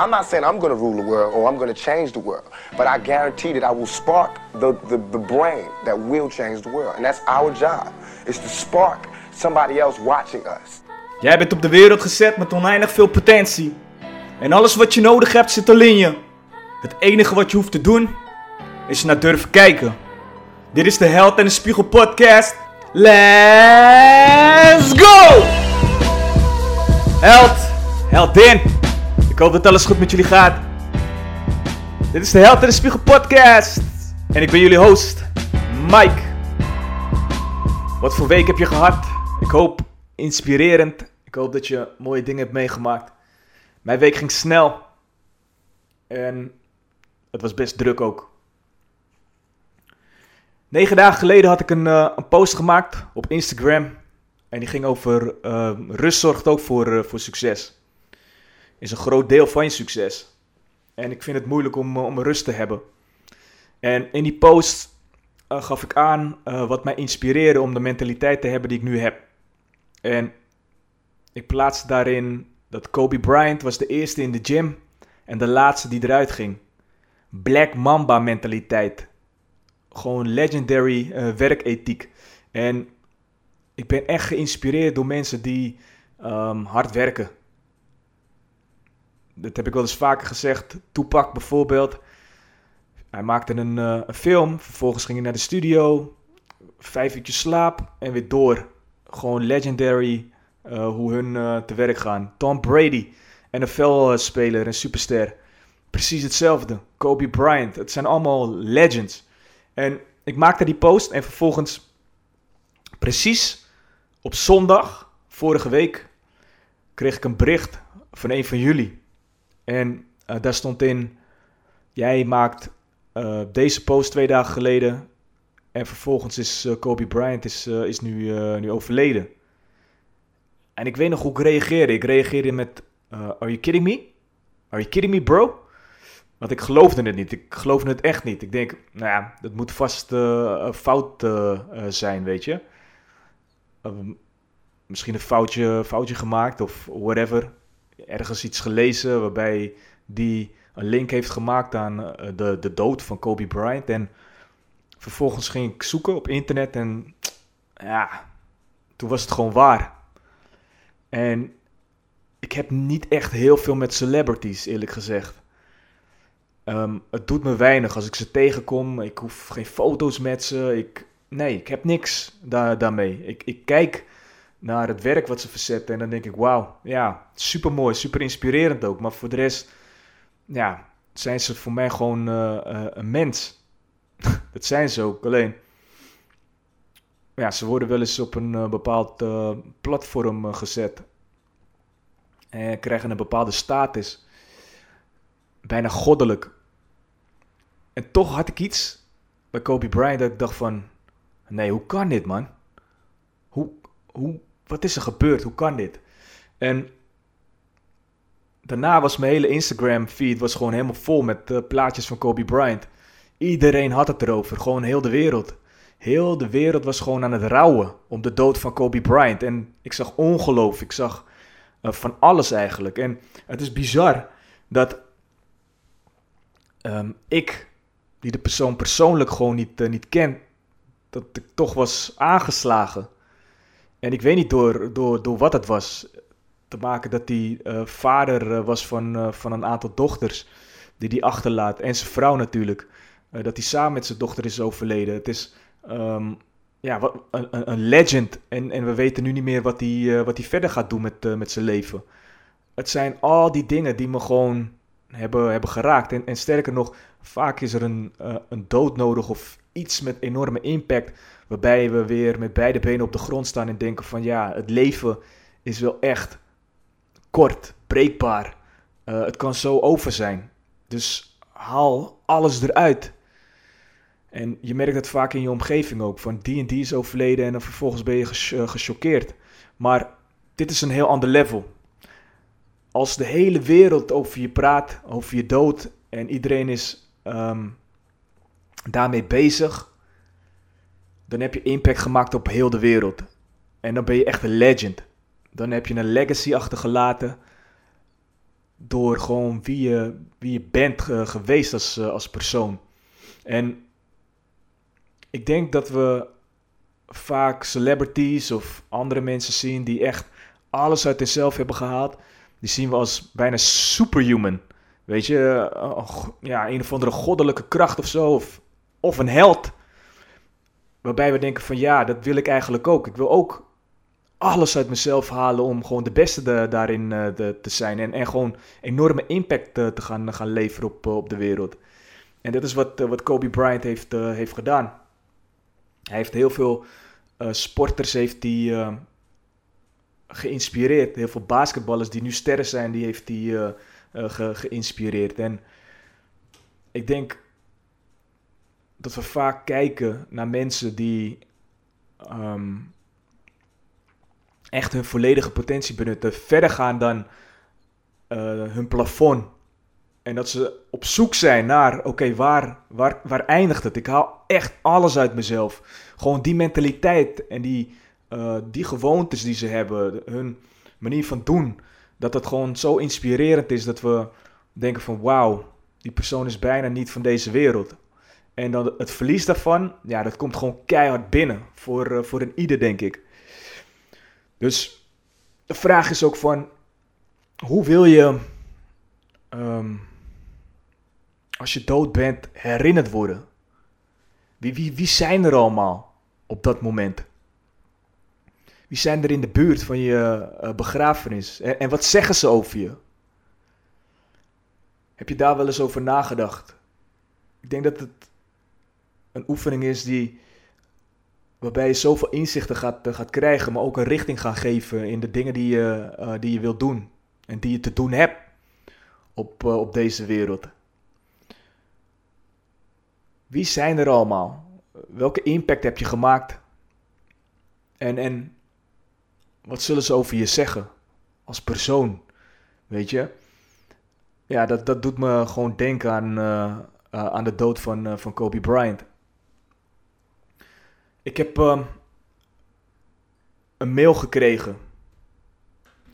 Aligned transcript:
I'm 0.00 0.10
not 0.10 0.26
saying 0.26 0.44
I'm 0.44 0.60
going 0.60 0.70
to 0.70 0.76
rule 0.76 0.96
the 0.96 1.02
world 1.02 1.34
or 1.34 1.48
I'm 1.48 1.56
going 1.56 1.74
to 1.74 1.80
change 1.80 2.12
the 2.12 2.20
world, 2.20 2.44
but 2.76 2.86
I 2.86 2.98
guarantee 2.98 3.52
that 3.52 3.64
I 3.64 3.72
will 3.72 3.86
spark 3.86 4.38
the, 4.52 4.72
the, 4.88 5.00
the 5.10 5.18
brain 5.18 5.66
that 5.84 5.98
will 5.98 6.28
change 6.28 6.62
the 6.62 6.70
world. 6.70 6.94
And 6.96 7.04
that's 7.04 7.20
our 7.26 7.52
job, 7.52 7.92
is 8.26 8.38
to 8.38 8.48
spark 8.48 9.08
somebody 9.32 9.80
else 9.80 10.00
watching 10.00 10.46
us. 10.46 10.80
Jij 11.20 11.38
bent 11.38 11.52
op 11.52 11.62
de 11.62 11.68
wereld 11.68 12.00
gezet 12.00 12.36
met 12.36 12.52
oneindig 12.52 12.90
veel 12.90 13.06
potentie. 13.06 13.76
En 14.40 14.52
alles 14.52 14.76
wat 14.76 14.94
je 14.94 15.00
nodig 15.00 15.32
hebt 15.32 15.50
zit 15.50 15.68
al 15.68 15.80
in 15.80 15.96
je. 15.96 16.16
Het 16.82 16.94
enige 16.98 17.34
wat 17.34 17.50
je 17.50 17.56
hoeft 17.56 17.72
te 17.72 17.80
doen, 17.80 18.08
is 18.88 19.04
naar 19.04 19.18
durven 19.18 19.50
kijken. 19.50 19.96
Dit 20.72 20.86
is 20.86 20.98
de 20.98 21.06
Held 21.06 21.38
en 21.38 21.44
de 21.44 21.50
Spiegel 21.50 21.82
podcast. 21.82 22.56
Let's 22.92 24.92
go! 24.96 25.42
Held, 27.20 27.56
heldin. 28.10 28.77
Ik 29.38 29.44
hoop 29.44 29.52
dat 29.52 29.66
alles 29.66 29.84
goed 29.84 29.98
met 29.98 30.10
jullie 30.10 30.26
gaat. 30.26 30.60
Dit 32.12 32.22
is 32.22 32.30
de 32.30 32.38
Held 32.38 32.60
en 32.60 32.66
de 32.66 32.72
Spiegel 32.72 32.98
podcast. 32.98 33.80
En 34.32 34.42
ik 34.42 34.50
ben 34.50 34.60
jullie 34.60 34.78
host, 34.78 35.24
Mike. 35.86 36.22
Wat 38.00 38.14
voor 38.14 38.28
week 38.28 38.46
heb 38.46 38.56
je 38.56 38.66
gehad? 38.66 39.06
Ik 39.40 39.50
hoop 39.50 39.80
inspirerend. 40.14 41.04
Ik 41.24 41.34
hoop 41.34 41.52
dat 41.52 41.66
je 41.66 41.88
mooie 41.98 42.22
dingen 42.22 42.40
hebt 42.40 42.52
meegemaakt. 42.52 43.12
Mijn 43.82 43.98
week 43.98 44.14
ging 44.14 44.30
snel. 44.30 44.82
En 46.06 46.52
het 47.30 47.40
was 47.40 47.54
best 47.54 47.78
druk 47.78 48.00
ook. 48.00 48.30
Negen 50.68 50.96
dagen 50.96 51.18
geleden 51.18 51.50
had 51.50 51.60
ik 51.60 51.70
een, 51.70 51.86
eh, 51.86 52.08
een 52.16 52.28
post 52.28 52.54
gemaakt 52.54 53.04
op 53.14 53.26
Instagram. 53.28 53.96
En 54.48 54.58
die 54.58 54.68
ging 54.68 54.84
over 54.84 55.34
uh, 55.42 55.70
rust 55.88 56.20
zorgt 56.20 56.48
ook 56.48 56.60
voor, 56.60 56.92
uh, 56.92 57.02
voor 57.02 57.20
succes. 57.20 57.77
Is 58.78 58.90
een 58.90 58.96
groot 58.96 59.28
deel 59.28 59.46
van 59.46 59.64
je 59.64 59.70
succes. 59.70 60.36
En 60.94 61.10
ik 61.10 61.22
vind 61.22 61.36
het 61.36 61.46
moeilijk 61.46 61.76
om, 61.76 61.96
om 61.96 62.20
rust 62.20 62.44
te 62.44 62.52
hebben. 62.52 62.80
En 63.80 64.12
in 64.12 64.22
die 64.22 64.34
post 64.34 64.96
gaf 65.48 65.82
ik 65.82 65.94
aan 65.94 66.38
wat 66.44 66.84
mij 66.84 66.94
inspireerde 66.94 67.60
om 67.60 67.74
de 67.74 67.80
mentaliteit 67.80 68.40
te 68.40 68.48
hebben 68.48 68.68
die 68.68 68.78
ik 68.78 68.84
nu 68.84 68.98
heb. 68.98 69.20
En 70.00 70.32
ik 71.32 71.46
plaatste 71.46 71.86
daarin 71.86 72.46
dat 72.68 72.90
Kobe 72.90 73.20
Bryant 73.20 73.62
was 73.62 73.78
de 73.78 73.86
eerste 73.86 74.22
in 74.22 74.32
de 74.32 74.38
gym 74.42 74.78
en 75.24 75.38
de 75.38 75.46
laatste 75.46 75.88
die 75.88 76.02
eruit 76.02 76.30
ging. 76.30 76.58
Black 77.28 77.74
Mamba 77.74 78.18
mentaliteit. 78.18 79.08
Gewoon 79.90 80.28
legendary 80.28 81.12
uh, 81.12 81.34
werkethiek. 81.34 82.10
En 82.50 82.88
ik 83.74 83.86
ben 83.86 84.06
echt 84.06 84.26
geïnspireerd 84.26 84.94
door 84.94 85.06
mensen 85.06 85.42
die 85.42 85.78
um, 86.24 86.64
hard 86.64 86.92
werken. 86.92 87.30
Dat 89.40 89.56
heb 89.56 89.66
ik 89.66 89.72
wel 89.72 89.82
eens 89.82 89.96
vaker 89.96 90.26
gezegd. 90.26 90.76
Tupac 90.92 91.32
bijvoorbeeld. 91.32 91.98
Hij 93.10 93.22
maakte 93.22 93.56
een, 93.56 93.76
uh, 93.76 94.00
een 94.06 94.14
film. 94.14 94.60
Vervolgens 94.60 95.04
ging 95.04 95.16
hij 95.16 95.24
naar 95.24 95.36
de 95.36 95.42
studio. 95.42 96.16
Vijf 96.78 97.16
uurtjes 97.16 97.38
slaap 97.38 97.92
en 97.98 98.12
weer 98.12 98.28
door. 98.28 98.66
Gewoon 99.10 99.42
legendary 99.42 100.30
uh, 100.66 100.88
hoe 100.88 101.12
hun 101.12 101.34
uh, 101.34 101.56
te 101.56 101.74
werk 101.74 101.98
gaan. 101.98 102.32
Tom 102.36 102.60
Brady, 102.60 103.08
NFL-speler 103.50 104.66
en 104.66 104.74
superster. 104.74 105.34
Precies 105.90 106.22
hetzelfde. 106.22 106.78
Kobe 106.96 107.28
Bryant. 107.28 107.76
Het 107.76 107.90
zijn 107.90 108.06
allemaal 108.06 108.54
legends. 108.54 109.26
En 109.74 110.00
ik 110.24 110.36
maakte 110.36 110.64
die 110.64 110.74
post 110.74 111.10
en 111.10 111.22
vervolgens 111.22 111.94
precies 112.98 113.66
op 114.22 114.34
zondag, 114.34 115.10
vorige 115.28 115.68
week, 115.68 116.08
kreeg 116.94 117.16
ik 117.16 117.24
een 117.24 117.36
bericht 117.36 117.80
van 118.12 118.30
een 118.30 118.44
van 118.44 118.58
jullie. 118.58 119.02
En 119.68 120.06
uh, 120.26 120.36
daar 120.40 120.54
stond 120.54 120.82
in, 120.82 121.18
jij 121.92 122.24
maakt 122.24 122.70
uh, 123.14 123.42
deze 123.52 123.84
post 123.84 124.10
twee 124.10 124.26
dagen 124.26 124.52
geleden 124.52 125.08
en 125.72 125.86
vervolgens 125.86 126.38
is 126.38 126.66
uh, 126.66 126.74
Kobe 126.78 127.06
Bryant 127.06 127.44
is, 127.44 127.66
is 127.66 128.00
nu, 128.00 128.32
nu 128.60 128.70
overleden. 128.70 129.28
En 130.74 130.86
ik 130.86 130.96
weet 130.96 131.10
nog 131.10 131.22
hoe 131.22 131.30
ik 131.30 131.38
reageerde. 131.38 131.92
Ik 131.92 132.04
reageerde 132.04 132.52
met, 132.52 132.82
are 133.10 133.36
you 133.38 133.56
kidding 133.56 133.84
me? 133.84 134.06
Are 134.68 134.82
you 134.82 134.88
kidding 134.88 135.14
me 135.14 135.22
bro? 135.22 135.60
Want 136.38 136.50
ik 136.50 136.60
geloofde 136.60 137.02
het 137.02 137.16
niet. 137.16 137.32
Ik 137.32 137.54
geloofde 137.54 137.88
het 137.88 138.00
echt 138.00 138.24
niet. 138.24 138.42
Ik 138.42 138.52
denk, 138.52 138.74
nou 138.92 139.06
ja, 139.06 139.34
dat 139.40 139.54
moet 139.54 139.72
vast 139.72 140.14
fout 140.74 141.26
zijn, 141.88 142.24
weet 142.24 142.44
je. 142.44 142.60
Misschien 144.86 145.14
een 145.14 145.20
foutje, 145.20 145.82
foutje 145.84 146.14
gemaakt 146.14 146.60
of 146.60 146.88
whatever. 146.92 147.52
Ergens 148.06 148.44
iets 148.44 148.60
gelezen 148.60 149.20
waarbij 149.20 149.72
die 150.06 150.54
een 150.74 150.84
link 150.84 151.10
heeft 151.10 151.30
gemaakt 151.30 151.74
aan 151.74 151.96
de, 152.36 152.56
de 152.60 152.74
dood 152.74 153.02
van 153.02 153.18
Kobe 153.18 153.46
Bryant. 153.46 153.90
En 153.90 154.10
vervolgens 154.98 155.48
ging 155.48 155.74
ik 155.74 155.82
zoeken 155.82 156.14
op 156.14 156.28
internet 156.28 156.76
en 156.76 157.14
ja, 157.74 158.30
toen 158.96 159.08
was 159.08 159.22
het 159.22 159.30
gewoon 159.30 159.52
waar. 159.52 159.92
En 161.08 161.52
ik 162.38 162.52
heb 162.52 162.70
niet 162.70 163.08
echt 163.08 163.32
heel 163.32 163.56
veel 163.56 163.74
met 163.74 163.94
celebrities, 163.94 164.66
eerlijk 164.66 164.90
gezegd. 164.90 165.34
Um, 166.64 167.02
het 167.10 167.26
doet 167.26 167.44
me 167.44 167.56
weinig 167.56 167.94
als 167.94 168.06
ik 168.06 168.14
ze 168.14 168.30
tegenkom. 168.30 169.00
Ik 169.00 169.18
hoef 169.18 169.48
geen 169.48 169.66
foto's 169.66 170.18
met 170.18 170.44
ze. 170.44 170.76
Ik, 170.76 171.06
nee, 171.28 171.56
ik 171.56 171.68
heb 171.68 171.84
niks 171.84 172.38
daar, 172.42 172.78
daarmee. 172.78 173.26
Ik, 173.26 173.42
ik 173.44 173.64
kijk 173.64 174.04
naar 174.58 174.88
het 174.88 175.02
werk 175.02 175.26
wat 175.26 175.40
ze 175.40 175.48
verzetten 175.48 175.94
en 175.94 176.00
dan 176.00 176.10
denk 176.10 176.24
ik, 176.24 176.36
wauw, 176.36 176.76
ja, 176.82 177.26
super 177.34 177.72
mooi, 177.72 177.94
super 177.94 178.20
inspirerend 178.20 178.84
ook. 178.84 179.00
Maar 179.00 179.12
voor 179.12 179.28
de 179.28 179.36
rest, 179.36 179.72
ja, 180.44 180.88
zijn 181.12 181.40
ze 181.40 181.54
voor 181.54 181.72
mij 181.72 181.90
gewoon 181.90 182.28
uh, 182.28 182.60
uh, 182.66 182.86
een 182.90 183.10
mens. 183.10 183.64
dat 184.52 184.64
zijn 184.64 184.88
ze 184.88 185.02
ook. 185.02 185.24
Alleen, 185.24 185.54
ja, 187.34 187.50
ze 187.50 187.66
worden 187.66 187.88
wel 187.88 187.98
eens 187.98 188.18
op 188.18 188.34
een 188.34 188.52
uh, 188.52 188.68
bepaald 188.68 189.24
platform 189.80 190.52
gezet 190.52 191.02
en 192.48 192.80
krijgen 192.80 193.10
een 193.10 193.16
bepaalde 193.16 193.50
status. 193.50 194.26
Bijna 195.60 195.88
goddelijk. 195.88 196.50
En 197.92 198.10
toch 198.10 198.34
had 198.34 198.48
ik 198.48 198.60
iets 198.60 199.06
bij 199.50 199.62
Kobe 199.62 199.88
Bryant 199.88 200.18
dat 200.18 200.30
ik 200.30 200.38
dacht 200.38 200.54
van... 200.54 200.82
Nee, 201.48 201.70
hoe 201.70 201.86
kan 201.86 202.08
dit, 202.08 202.26
man? 202.26 202.48
Hoe, 203.48 203.70
hoe, 204.12 204.40
wat 204.68 204.84
is 204.84 204.96
er 204.96 205.02
gebeurd? 205.02 205.42
Hoe 205.42 205.54
kan 205.54 205.76
dit? 205.76 206.00
En 206.58 206.88
daarna 208.62 209.00
was 209.00 209.16
mijn 209.16 209.32
hele 209.32 209.48
Instagram 209.48 210.08
feed 210.08 210.38
was 210.38 210.54
gewoon 210.54 210.72
helemaal 210.72 210.94
vol 210.94 211.22
met 211.22 211.50
uh, 211.50 211.58
plaatjes 211.68 212.06
van 212.06 212.18
Kobe 212.18 212.44
Bryant. 212.44 212.88
Iedereen 213.36 213.92
had 213.92 214.08
het 214.08 214.22
erover, 214.22 214.56
gewoon 214.56 214.82
heel 214.82 215.00
de 215.00 215.10
wereld. 215.10 215.54
Heel 215.98 216.38
de 216.38 216.48
wereld 216.48 216.84
was 216.84 217.00
gewoon 217.00 217.24
aan 217.24 217.32
het 217.32 217.42
rouwen 217.42 217.94
om 218.08 218.22
de 218.22 218.32
dood 218.32 218.58
van 218.58 218.72
Kobe 218.72 219.00
Bryant. 219.00 219.42
En 219.42 219.74
ik 219.82 219.92
zag 219.92 220.16
ongeloof, 220.16 220.82
ik 220.82 220.92
zag 220.92 221.24
uh, 221.82 221.92
van 221.92 222.16
alles 222.20 222.50
eigenlijk. 222.50 222.98
En 222.98 223.20
het 223.46 223.60
is 223.60 223.72
bizar 223.72 224.28
dat 224.68 224.98
um, 226.82 227.16
ik 227.28 227.68
die 228.20 228.30
de 228.30 228.38
persoon 228.38 228.76
persoonlijk 228.76 229.30
gewoon 229.30 229.54
niet, 229.54 229.80
uh, 229.80 229.88
niet 229.88 230.08
ken, 230.08 230.38
dat 231.10 231.24
ik 231.32 231.44
toch 231.54 231.74
was 231.74 232.12
aangeslagen. 232.16 233.08
En 233.98 234.12
ik 234.12 234.22
weet 234.22 234.36
niet 234.36 234.50
door, 234.50 234.92
door, 234.92 235.22
door 235.22 235.38
wat 235.38 235.52
het 235.52 235.66
was. 235.66 236.10
Te 236.68 236.76
maken 236.76 237.10
dat 237.10 237.28
hij 237.28 237.60
uh, 237.64 237.86
vader 237.86 238.50
uh, 238.50 238.64
was 238.64 238.86
van, 238.86 239.34
van 239.34 239.52
een 239.52 239.64
aantal 239.64 239.92
dochters 239.94 240.48
die 240.96 241.08
hij 241.08 241.20
achterlaat. 241.20 241.80
En 241.80 241.94
zijn 241.94 242.10
vrouw 242.10 242.36
natuurlijk. 242.36 242.86
dat 243.30 243.56
hij 243.56 243.64
samen 243.64 243.92
met 243.92 244.06
zijn 244.06 244.18
dochter 244.18 244.44
is 244.44 244.60
overleden. 244.60 245.14
Het 245.14 245.28
is 245.28 245.54
um, 245.90 246.38
ja, 246.80 247.10
een, 247.30 247.70
een, 247.70 247.88
legend. 247.88 248.38
En, 248.48 248.70
en 248.70 248.84
we 248.84 248.94
weten 248.94 249.22
nu 249.22 249.32
niet 249.32 249.42
meer 249.42 249.62
wat 249.62 249.80
hij, 249.80 250.24
wat 250.24 250.36
hij 250.36 250.46
verder 250.46 250.70
gaat 250.70 250.90
doen 250.90 251.00
met, 251.00 251.36
met 251.36 251.50
zijn 251.50 251.64
leven. 251.64 252.02
Het 252.74 252.88
zijn 252.88 253.16
al 253.20 253.52
die 253.52 253.66
dingen 253.66 253.96
die 253.96 254.08
me 254.08 254.20
gewoon 254.20 254.70
hebben, 255.06 255.50
hebben 255.50 255.70
geraakt. 255.70 256.12
En, 256.12 256.26
en 256.26 256.36
sterker 256.36 256.72
nog, 256.72 256.94
vaak 257.20 257.60
is 257.60 257.74
er 257.74 257.82
een, 257.82 258.14
uh, 258.20 258.36
een 258.48 258.64
dood 258.68 258.96
nodig 258.96 259.28
of 259.28 259.58
iets 259.72 260.00
met 260.00 260.16
enorme 260.20 260.60
impact. 260.60 261.18
Waarbij 261.46 261.90
we 261.90 262.04
weer 262.04 262.38
met 262.38 262.52
beide 262.52 262.78
benen 262.78 263.06
op 263.06 263.12
de 263.12 263.18
grond 263.18 263.46
staan 263.46 263.68
en 263.68 263.78
denken 263.78 264.04
van 264.04 264.22
ja, 264.22 264.52
het 264.54 264.70
leven 264.70 265.18
is 265.62 265.80
wel 265.80 266.00
echt 266.00 266.38
kort, 267.30 267.74
breekbaar. 267.86 268.56
Uh, 269.04 269.24
het 269.24 269.36
kan 269.36 269.54
zo 269.54 269.78
over 269.78 270.12
zijn. 270.12 270.50
Dus 270.88 271.38
haal 271.52 272.20
alles 272.24 272.62
eruit. 272.62 273.12
En 274.30 274.58
je 274.60 274.74
merkt 274.74 274.94
het 274.94 275.08
vaak 275.08 275.34
in 275.34 275.40
je 275.42 275.50
omgeving 275.50 276.00
ook. 276.00 276.18
Van 276.18 276.38
die 276.42 276.60
en 276.60 276.66
die 276.66 276.80
is 276.80 276.94
overleden 276.94 277.44
en 277.44 277.52
dan 277.52 277.60
vervolgens 277.60 278.02
ben 278.02 278.16
je 278.16 278.56
eh, 278.56 278.68
gechoqueerd. 278.68 279.34
Maar 279.76 280.10
dit 280.54 280.70
is 280.70 280.80
een 280.80 280.90
heel 280.90 281.08
ander 281.08 281.28
level 281.28 281.66
als 282.98 283.16
de 283.16 283.24
hele 283.24 283.60
wereld 283.60 284.12
over 284.12 284.40
je 284.40 284.48
praat, 284.48 285.00
over 285.06 285.36
je 285.36 285.46
dood 285.46 285.90
en 286.08 286.30
iedereen 286.30 286.68
is 286.68 287.07
um, 287.36 287.76
daarmee 288.90 289.24
bezig, 289.24 289.92
dan 291.24 291.40
heb 291.40 291.54
je 291.54 291.62
impact 291.62 291.98
gemaakt 291.98 292.34
op 292.34 292.46
heel 292.46 292.70
de 292.70 292.78
wereld. 292.78 293.22
En 293.80 293.94
dan 293.94 294.04
ben 294.04 294.16
je 294.16 294.24
echt 294.24 294.42
een 294.42 294.56
legend. 294.56 295.02
Dan 295.50 295.70
heb 295.70 295.86
je 295.86 295.94
een 295.94 296.12
legacy 296.12 296.54
achtergelaten 296.54 297.38
door 298.76 299.18
gewoon 299.18 299.62
wie 299.62 299.88
je, 299.88 300.20
wie 300.38 300.52
je 300.52 300.60
bent 300.60 301.02
geweest 301.02 301.72
als, 301.72 302.00
als 302.00 302.30
persoon. 302.30 302.80
En 303.42 303.86
ik 305.30 305.46
denk 305.46 305.72
dat 305.72 305.88
we 305.88 306.26
vaak 307.06 307.64
celebrities 307.64 308.50
of 308.50 308.82
andere 308.88 309.20
mensen 309.20 309.52
zien 309.52 309.84
die 309.84 310.04
echt 310.04 310.26
alles 310.70 311.06
uit 311.06 311.18
zichzelf 311.18 311.56
hebben 311.56 311.74
gehaald. 311.74 312.16
Die 312.58 312.68
zien 312.68 312.88
we 312.88 312.94
als 312.94 313.30
bijna 313.32 313.56
superhuman. 313.56 314.60
Weet 315.08 315.26
je, 315.26 315.70
uh, 315.74 316.24
ja, 316.40 316.68
een 316.68 316.80
of 316.80 316.92
andere 316.92 317.10
goddelijke 317.10 317.68
kracht 317.68 317.98
of 317.98 318.06
zo. 318.06 318.42
Of, 319.00 319.18
een 319.18 319.28
held. 319.28 319.70
Waarbij 321.00 321.32
we 321.32 321.38
denken 321.38 321.62
van 321.62 321.76
ja, 321.76 322.04
dat 322.04 322.24
wil 322.24 322.36
ik 322.36 322.48
eigenlijk 322.48 322.86
ook. 322.86 323.06
Ik 323.06 323.16
wil 323.16 323.30
ook 323.30 323.70
alles 324.38 324.76
uit 324.76 324.88
mezelf 324.88 325.28
halen 325.28 325.64
om 325.64 325.84
gewoon 325.84 326.04
de 326.04 326.10
beste 326.10 326.68
daarin 326.68 327.10
uh, 327.10 327.26
te 327.36 327.70
zijn. 327.70 327.98
En, 327.98 328.12
en 328.12 328.26
gewoon 328.26 328.56
enorme 328.80 329.26
impact 329.26 329.78
uh, 329.78 329.86
te 329.86 330.02
gaan, 330.02 330.34
gaan 330.34 330.52
leveren 330.52 330.88
op, 330.88 331.06
op 331.06 331.28
de 331.28 331.36
wereld. 331.36 331.76
En 332.40 332.52
dat 332.52 332.62
is 332.62 332.74
wat, 332.74 332.98
wat 332.98 333.22
Kobe 333.22 333.50
Bryant 333.50 333.82
heeft, 333.82 334.12
heeft 334.12 334.54
gedaan. 334.54 335.00
Hij 336.02 336.16
heeft 336.16 336.34
heel 336.34 336.50
veel 336.50 336.84
sporters 337.50 338.12
heeft 338.12 338.40
die, 338.40 338.74
geïnspireerd. 340.28 341.16
Heel 341.16 341.28
veel 341.28 341.44
basketballers 341.46 342.10
die 342.10 342.22
nu 342.22 342.32
sterren 342.32 342.66
zijn, 342.66 342.90
die 342.90 343.04
heeft 343.04 343.28
hij 343.28 343.74
geïnspireerd. 344.12 345.38
En 345.38 345.60
ik 346.90 347.06
denk 347.06 347.38
dat 348.96 349.14
we 349.14 349.22
vaak 349.22 349.66
kijken 349.66 350.26
naar 350.28 350.48
mensen 350.48 350.94
die 350.94 351.38
ehm, 352.16 352.74
echt 354.70 354.92
hun 354.92 355.04
volledige 355.04 355.50
potentie 355.50 355.94
benutten, 355.94 356.32
verder 356.32 356.70
gaan 356.70 356.98
dan 356.98 357.16
uh, 358.28 358.38
hun 358.72 358.88
plafond. 358.88 359.44
En 360.22 360.34
dat 360.34 360.48
ze 360.48 360.80
op 360.90 361.04
zoek 361.04 361.34
zijn 361.34 361.66
naar, 361.66 362.04
oké, 362.04 362.34
waar, 362.34 362.78
waar, 362.86 363.20
waar 363.22 363.44
eindigt 363.44 363.82
het? 363.82 363.96
Ik 363.96 364.06
haal 364.06 364.44
echt 364.46 364.74
alles 364.82 365.18
uit 365.18 365.34
mezelf. 365.34 365.82
Gewoon 366.16 366.42
die 366.42 366.54
mentaliteit 366.54 367.46
en 367.46 367.62
die, 367.62 367.94
uh, 368.28 368.56
die 368.64 368.84
gewoontes 368.84 369.42
die 369.42 369.54
ze 369.54 369.66
hebben, 369.66 370.22
hun 370.24 370.58
manier 370.98 371.24
van 371.24 371.40
doen. 371.44 371.80
Dat 372.18 372.34
het 372.34 372.46
gewoon 372.46 372.76
zo 372.76 372.96
inspirerend 372.96 373.70
is 373.70 373.84
dat 373.84 374.00
we 374.00 374.28
denken 374.72 375.02
van 375.02 375.20
wauw, 375.20 375.72
die 375.98 376.12
persoon 376.12 376.46
is 376.46 376.58
bijna 376.58 376.88
niet 376.88 377.10
van 377.10 377.22
deze 377.22 377.50
wereld. 377.50 377.94
En 378.54 378.70
dan 378.70 378.94
het 378.98 379.10
verlies 379.10 379.44
daarvan, 379.44 379.94
ja, 380.02 380.22
dat 380.22 380.36
komt 380.36 380.56
gewoon 380.56 380.84
keihard 380.86 381.30
binnen. 381.30 381.62
Voor, 381.74 382.12
uh, 382.12 382.22
voor 382.22 382.40
een 382.40 382.52
ieder, 382.54 382.78
denk 382.78 383.00
ik. 383.00 383.20
Dus 384.58 385.06
de 385.66 385.74
vraag 385.74 386.10
is 386.10 386.22
ook 386.22 386.36
van, 386.36 386.68
hoe 387.64 387.84
wil 387.84 388.04
je, 388.04 388.38
um, 389.50 390.00
als 391.58 391.72
je 391.72 391.84
dood 391.84 392.12
bent, 392.12 392.48
herinnerd 392.52 393.10
worden? 393.10 393.44
Wie, 394.56 394.74
wie, 394.74 394.92
wie 394.94 395.06
zijn 395.06 395.44
er 395.44 395.54
allemaal 395.54 396.14
op 396.46 396.62
dat 396.62 396.80
moment? 396.80 397.26
Wie 398.88 398.98
zijn 398.98 399.22
er 399.22 399.30
in 399.30 399.40
de 399.40 399.48
buurt 399.48 399.82
van 399.82 399.98
je 399.98 400.48
uh, 400.62 400.74
begrafenis? 400.74 401.60
En, 401.60 401.88
wat 401.88 402.04
zeggen 402.04 402.34
ze 402.34 402.46
over 402.46 402.78
je? 402.78 402.92
Heb 405.14 405.28
je 405.28 405.34
daar 405.34 405.56
wel 405.56 405.66
eens 405.66 405.80
over 405.80 406.02
nagedacht? 406.02 406.76
Ik 407.60 407.70
denk 407.70 407.84
dat 407.84 408.00
het 408.00 408.30
een 409.32 409.44
oefening 409.48 409.82
is 409.82 410.04
die, 410.04 410.40
waarbij 411.58 411.86
je 411.86 411.94
zoveel 411.94 412.28
inzichten 412.28 412.76
gaat, 412.76 413.06
uh, 413.06 413.14
gaat 413.14 413.30
krijgen, 413.30 413.72
maar 413.72 413.82
ook 413.82 413.96
een 413.96 414.04
richting 414.04 414.40
gaat 414.40 414.56
geven 414.56 415.08
in 415.08 415.20
de 415.20 415.30
dingen 415.30 415.54
die 415.54 415.68
je, 415.68 416.16
uh, 416.18 416.34
die 416.40 416.52
je 416.52 416.60
wilt 416.60 416.80
doen 416.80 417.10
en 417.46 417.58
die 417.58 417.72
je 417.72 417.80
te 417.80 417.92
doen 417.92 418.12
hebt 418.12 418.40
op, 419.34 419.64
op 419.64 419.92
deze 419.92 420.26
wereld. 420.26 420.68
Wie 423.46 423.64
zijn 423.64 423.98
er 423.98 424.08
allemaal? 424.08 424.80
Welke 425.08 425.42
impact 425.42 425.82
heb 425.82 425.98
je 425.98 426.04
gemaakt? 426.04 426.58
En, 427.96 428.18
en 428.18 428.56
wat 429.68 429.82
zullen 429.82 430.02
ze 430.02 430.14
over 430.14 430.36
je 430.36 430.46
zeggen 430.46 430.88
als 431.44 431.62
persoon? 431.62 432.22
Weet 432.86 433.10
je? 433.10 433.28
Ja, 434.46 434.66
dat, 434.66 434.86
dat 434.86 435.02
doet 435.02 435.18
me 435.18 435.46
gewoon 435.46 435.76
denken 435.76 436.12
aan, 436.12 436.38
uh, 436.38 436.76
uh, 437.14 437.26
aan 437.26 437.44
de 437.44 437.54
dood 437.54 437.80
van, 437.80 438.06
uh, 438.06 438.16
van 438.16 438.34
Kobe 438.34 438.60
Bryant. 438.60 439.04
Ik 441.22 441.36
heb 441.36 441.58
ehm, 441.58 441.82
een 443.76 443.94
mail 443.94 444.14
gekregen. 444.14 444.76